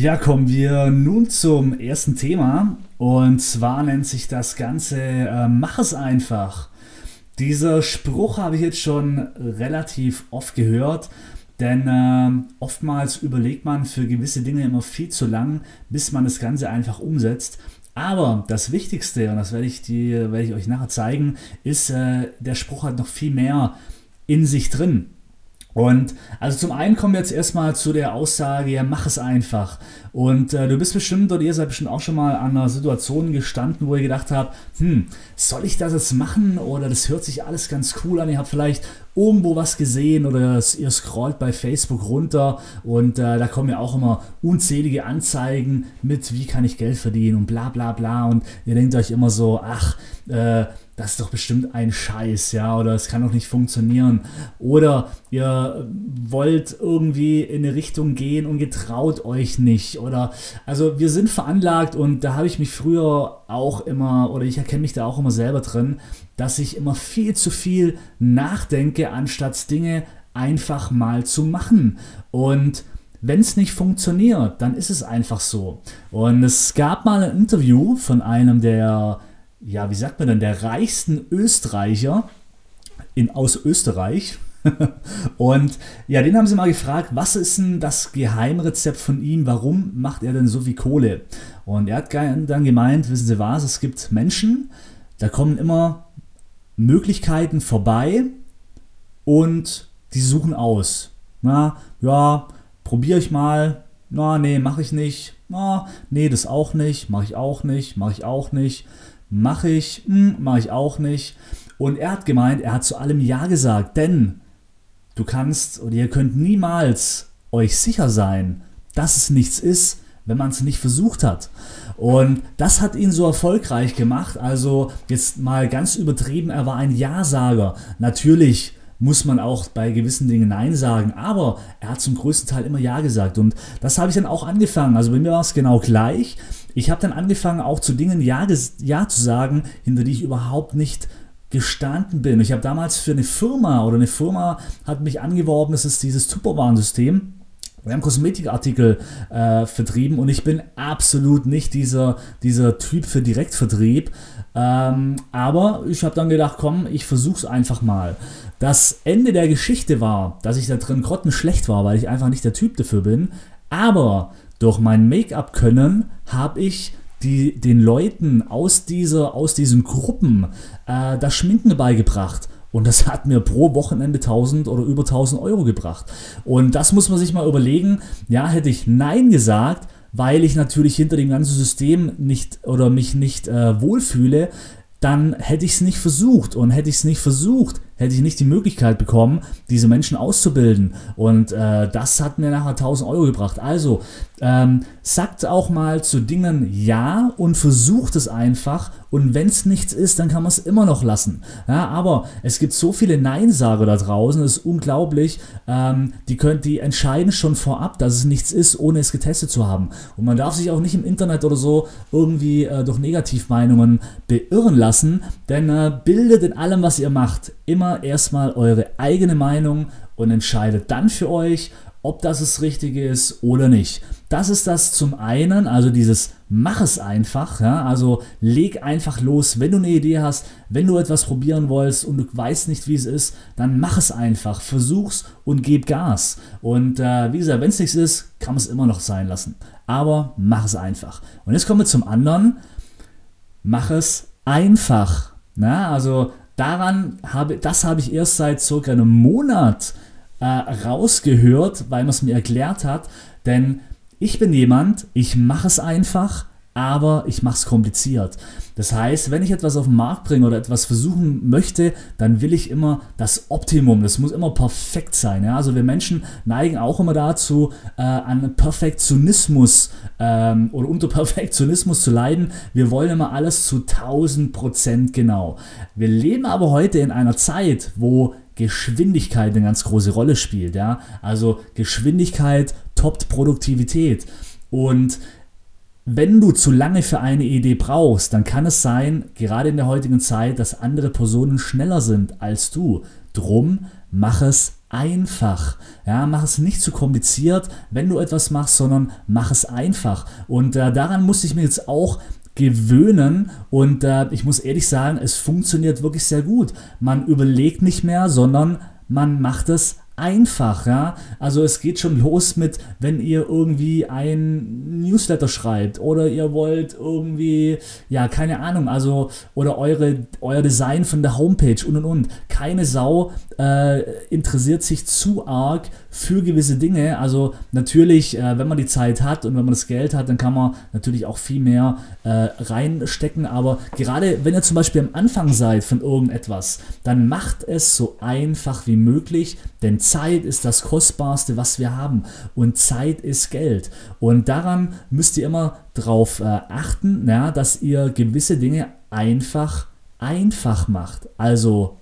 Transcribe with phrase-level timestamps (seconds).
[0.00, 2.78] Ja, kommen wir nun zum ersten Thema.
[2.96, 6.70] Und zwar nennt sich das Ganze äh, Mach es einfach.
[7.38, 11.10] Dieser Spruch habe ich jetzt schon relativ oft gehört,
[11.58, 15.60] denn äh, oftmals überlegt man für gewisse Dinge immer viel zu lang,
[15.90, 17.58] bis man das Ganze einfach umsetzt.
[17.94, 22.28] Aber das Wichtigste, und das werde ich, die, werde ich euch nachher zeigen, ist, äh,
[22.40, 23.74] der Spruch hat noch viel mehr
[24.26, 25.10] in sich drin.
[25.72, 29.78] Und also zum einen kommen wir jetzt erstmal zu der Aussage, ja, mach es einfach.
[30.12, 33.32] Und äh, du bist bestimmt oder ihr seid bestimmt auch schon mal an einer Situation
[33.32, 37.44] gestanden, wo ihr gedacht habt, hm, soll ich das jetzt machen oder das hört sich
[37.44, 38.28] alles ganz cool an.
[38.28, 38.84] Ihr habt vielleicht
[39.20, 43.94] irgendwo was gesehen oder ihr scrollt bei Facebook runter und äh, da kommen ja auch
[43.94, 48.26] immer unzählige Anzeigen mit, wie kann ich Geld verdienen und bla bla bla.
[48.26, 50.64] Und ihr denkt euch immer so, ach, äh,
[51.00, 54.20] das ist doch bestimmt ein Scheiß, ja, oder es kann doch nicht funktionieren.
[54.58, 55.88] Oder ihr
[56.28, 59.98] wollt irgendwie in eine Richtung gehen und getraut euch nicht.
[59.98, 60.32] Oder
[60.66, 64.82] also wir sind veranlagt und da habe ich mich früher auch immer, oder ich erkenne
[64.82, 66.00] mich da auch immer selber drin,
[66.36, 71.98] dass ich immer viel zu viel nachdenke, anstatt Dinge einfach mal zu machen.
[72.30, 72.84] Und
[73.20, 75.82] wenn es nicht funktioniert, dann ist es einfach so.
[76.10, 79.20] Und es gab mal ein Interview von einem der
[79.60, 82.28] ja, wie sagt man denn, der reichsten Österreicher
[83.14, 84.38] in, aus Österreich.
[85.38, 89.46] und ja, den haben sie mal gefragt, was ist denn das Geheimrezept von ihm?
[89.46, 91.22] Warum macht er denn so viel Kohle?
[91.64, 94.70] Und er hat dann gemeint, wissen Sie was, es gibt Menschen,
[95.18, 96.08] da kommen immer
[96.76, 98.24] Möglichkeiten vorbei
[99.24, 101.12] und die suchen aus.
[101.42, 102.48] Na, ja,
[102.84, 103.84] probiere ich mal.
[104.10, 105.34] Na, nee, mache ich nicht.
[105.48, 107.10] Na, nee, das auch nicht.
[107.10, 107.96] Mache ich auch nicht.
[107.96, 108.86] Mache ich auch nicht
[109.30, 111.36] mache ich, hm, mache ich auch nicht.
[111.78, 114.40] Und er hat gemeint, er hat zu allem Ja gesagt, denn
[115.14, 118.62] du kannst oder ihr könnt niemals euch sicher sein,
[118.94, 121.48] dass es nichts ist, wenn man es nicht versucht hat.
[121.96, 124.36] Und das hat ihn so erfolgreich gemacht.
[124.36, 127.74] Also jetzt mal ganz übertrieben, er war ein Ja-Sager.
[127.98, 132.64] Natürlich muss man auch bei gewissen Dingen Nein sagen, aber er hat zum größten Teil
[132.64, 133.38] immer Ja gesagt.
[133.38, 134.96] Und das habe ich dann auch angefangen.
[134.96, 136.36] Also bei mir war es genau gleich.
[136.74, 138.46] Ich habe dann angefangen, auch zu Dingen ja,
[138.78, 141.08] ja zu sagen, hinter die ich überhaupt nicht
[141.48, 142.40] gestanden bin.
[142.40, 146.28] Ich habe damals für eine Firma oder eine Firma hat mich angeworben, das ist dieses
[146.28, 147.39] Tupperwarensystem.
[147.84, 148.98] Wir haben Kosmetikartikel
[149.30, 154.10] äh, vertrieben und ich bin absolut nicht dieser, dieser Typ für Direktvertrieb.
[154.54, 158.16] Ähm, aber ich habe dann gedacht, komm, ich versuche es einfach mal.
[158.58, 162.44] Das Ende der Geschichte war, dass ich da drin grottenschlecht war, weil ich einfach nicht
[162.44, 163.30] der Typ dafür bin.
[163.70, 170.48] Aber durch mein Make-up-Können habe ich die, den Leuten aus, dieser, aus diesen Gruppen
[170.86, 172.48] äh, das Schminken beigebracht.
[172.72, 176.06] Und das hat mir pro Wochenende 1000 oder über 1000 Euro gebracht.
[176.44, 178.00] Und das muss man sich mal überlegen.
[178.28, 183.14] Ja, hätte ich Nein gesagt, weil ich natürlich hinter dem ganzen System nicht oder mich
[183.14, 184.50] nicht äh, wohlfühle,
[185.00, 186.54] dann hätte ich es nicht versucht.
[186.54, 190.94] Und hätte ich es nicht versucht, hätte ich nicht die Möglichkeit bekommen, diese Menschen auszubilden.
[191.16, 193.58] Und äh, das hat mir nachher 1000 Euro gebracht.
[193.60, 194.00] Also
[194.40, 198.90] ähm, sagt auch mal zu Dingen Ja und versucht es einfach.
[199.10, 201.42] Und wenn es nichts ist, dann kann man es immer noch lassen.
[201.68, 205.40] Ja, aber es gibt so viele Neinsager da draußen, das ist unglaublich.
[205.66, 209.66] Ähm, die, können, die entscheiden schon vorab, dass es nichts ist, ohne es getestet zu
[209.66, 209.90] haben.
[210.16, 214.76] Und man darf sich auch nicht im Internet oder so irgendwie äh, durch Negativmeinungen beirren
[214.76, 219.86] lassen, denn äh, bildet in allem, was ihr macht, immer erstmal eure eigene Meinung
[220.16, 224.02] und entscheidet dann für euch, ob das das Richtige ist oder nicht.
[224.30, 229.60] Das ist das zum einen, also dieses mach es einfach, ja, also leg einfach los,
[229.60, 232.94] wenn du eine Idee hast, wenn du etwas probieren willst und du weißt nicht, wie
[232.94, 236.38] es ist, dann mach es einfach, versuch's und gib Gas.
[236.62, 239.56] Und äh, wie gesagt, wenn es nichts ist, kann man es immer noch sein lassen.
[239.86, 241.20] Aber mach es einfach.
[241.44, 242.58] Und jetzt kommen wir zum anderen,
[243.62, 245.34] mach es einfach.
[245.54, 249.94] Na, also daran habe, das habe ich erst seit circa einem Monat
[250.40, 253.08] äh, rausgehört, weil man es mir erklärt hat.
[253.46, 253.80] Denn
[254.18, 256.46] ich bin jemand, ich mache es einfach,
[256.80, 258.38] aber ich mache es kompliziert.
[258.74, 262.54] Das heißt, wenn ich etwas auf den Markt bringe oder etwas versuchen möchte, dann will
[262.54, 264.02] ich immer das Optimum.
[264.02, 265.44] Das muss immer perfekt sein.
[265.44, 265.56] Ja?
[265.56, 272.10] Also wir Menschen neigen auch immer dazu, äh, an Perfektionismus ähm, oder unter Perfektionismus zu
[272.10, 272.52] leiden.
[272.72, 275.58] Wir wollen immer alles zu 1000 Prozent genau.
[275.94, 280.74] Wir leben aber heute in einer Zeit, wo Geschwindigkeit eine ganz große Rolle spielt.
[280.74, 281.00] Ja?
[281.20, 284.24] Also Geschwindigkeit toppt Produktivität.
[284.70, 285.18] Und
[286.04, 289.86] wenn du zu lange für eine Idee brauchst, dann kann es sein, gerade in der
[289.86, 293.02] heutigen Zeit, dass andere Personen schneller sind als du.
[293.32, 295.76] Drum mach es einfach.
[296.06, 300.26] Ja, mach es nicht zu kompliziert, wenn du etwas machst, sondern mach es einfach.
[300.48, 302.20] Und äh, daran musste ich mir jetzt auch
[302.56, 306.72] gewöhnen und äh, ich muss ehrlich sagen, es funktioniert wirklich sehr gut.
[306.98, 311.16] Man überlegt nicht mehr, sondern man macht es einfach, ja.
[311.38, 316.94] Also es geht schon los mit, wenn ihr irgendwie ein Newsletter schreibt oder ihr wollt
[316.94, 317.78] irgendwie,
[318.08, 322.28] ja, keine Ahnung, also oder eure, euer Design von der Homepage und und und.
[322.48, 327.18] Keine Sau äh, interessiert sich zu arg für gewisse Dinge.
[327.18, 330.38] Also natürlich, äh, wenn man die Zeit hat und wenn man das Geld hat, dann
[330.38, 333.44] kann man natürlich auch viel mehr äh, reinstecken.
[333.44, 338.16] Aber gerade wenn ihr zum Beispiel am Anfang seid von irgendetwas, dann macht es so
[338.20, 342.22] einfach wie möglich, denn Zeit ist das Kostbarste, was wir haben.
[342.54, 343.90] Und Zeit ist Geld.
[344.20, 350.86] Und daran müsst ihr immer darauf äh, achten, ja, dass ihr gewisse Dinge einfach einfach
[350.88, 351.28] macht.
[351.38, 351.99] Also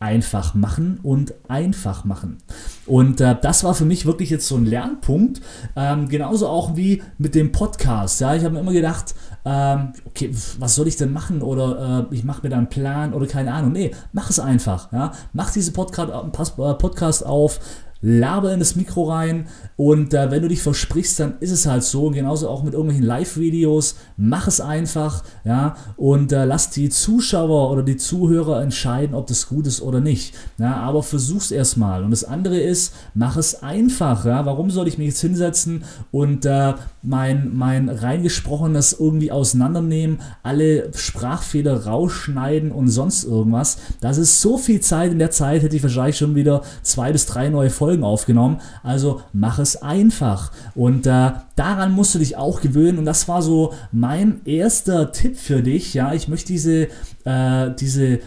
[0.00, 2.38] einfach machen und einfach machen.
[2.86, 5.42] Und äh, das war für mich wirklich jetzt so ein Lernpunkt.
[5.76, 8.18] Ähm, genauso auch wie mit dem Podcast.
[8.20, 9.14] Ja, ich habe mir immer gedacht,
[9.44, 11.42] ähm, okay, was soll ich denn machen?
[11.42, 13.72] Oder äh, ich mache mir da einen Plan oder keine Ahnung.
[13.72, 14.90] Nee, mach es einfach.
[14.90, 15.12] Ja?
[15.34, 17.60] Mach diese Podcast, äh, Podcast auf
[18.02, 21.82] laber in das Mikro rein und äh, wenn du dich versprichst, dann ist es halt
[21.84, 22.10] so.
[22.10, 23.96] Genauso auch mit irgendwelchen Live-Videos.
[24.16, 29.48] Mach es einfach, ja, und äh, lass die Zuschauer oder die Zuhörer entscheiden, ob das
[29.48, 30.34] gut ist oder nicht.
[30.58, 32.04] Ja, aber versuch's erstmal.
[32.04, 34.24] Und das andere ist, mach es einfach.
[34.24, 34.44] Ja.
[34.46, 41.86] Warum soll ich mich jetzt hinsetzen und äh, mein, mein reingesprochenes irgendwie auseinandernehmen, alle Sprachfehler
[41.86, 43.78] rausschneiden und sonst irgendwas?
[44.00, 45.12] Das ist so viel Zeit.
[45.12, 48.60] In der Zeit hätte ich wahrscheinlich schon wieder zwei bis drei neue Folgen Folgen aufgenommen.
[48.84, 50.52] Also mach es einfach.
[50.74, 52.98] Und äh, daran musst du dich auch gewöhnen.
[52.98, 55.92] Und das war so mein erster Tipp für dich.
[55.94, 56.86] Ja, ich möchte diese,
[57.24, 58.20] äh, diese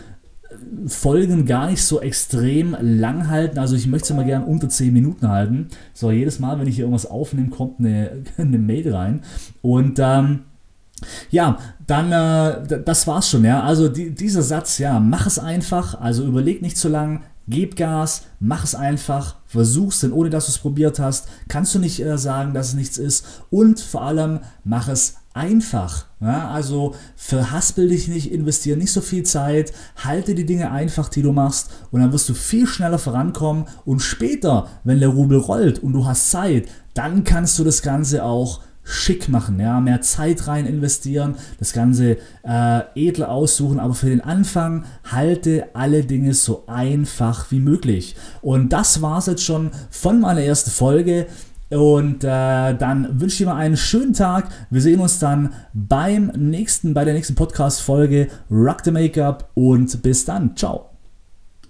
[0.87, 3.57] Folgen gar nicht so extrem lang halten.
[3.57, 5.69] Also ich möchte es immer gerne unter 10 Minuten halten.
[5.93, 9.21] So, jedes Mal, wenn ich hier irgendwas aufnehme, kommt eine, eine Mail rein.
[9.61, 10.41] Und ähm,
[11.29, 11.57] ja,
[11.87, 13.61] dann, äh, das war's schon, ja.
[13.63, 18.23] Also die, dieser Satz, ja, mach es einfach, also überleg nicht zu lang, Gib Gas,
[18.39, 22.17] mach es einfach, versuch's, denn ohne dass du es probiert hast, kannst du nicht äh,
[22.17, 23.25] sagen, dass es nichts ist.
[23.49, 26.05] Und vor allem, mach es einfach.
[26.21, 26.49] Ja?
[26.49, 31.31] Also verhaspel dich nicht, investiere nicht so viel Zeit, halte die Dinge einfach, die du
[31.33, 33.65] machst, und dann wirst du viel schneller vorankommen.
[33.85, 38.23] Und später, wenn der Rubel rollt und du hast Zeit, dann kannst du das Ganze
[38.23, 44.09] auch schick machen, ja, mehr Zeit rein investieren, das Ganze äh, edler aussuchen, aber für
[44.09, 48.15] den Anfang halte alle Dinge so einfach wie möglich.
[48.41, 51.27] Und das war es jetzt schon von meiner ersten Folge.
[51.69, 54.49] Und äh, dann wünsche ich dir mal einen schönen Tag.
[54.69, 60.25] Wir sehen uns dann beim nächsten, bei der nächsten Podcast-Folge Rock the Makeup und bis
[60.25, 60.55] dann.
[60.55, 60.92] Ciao.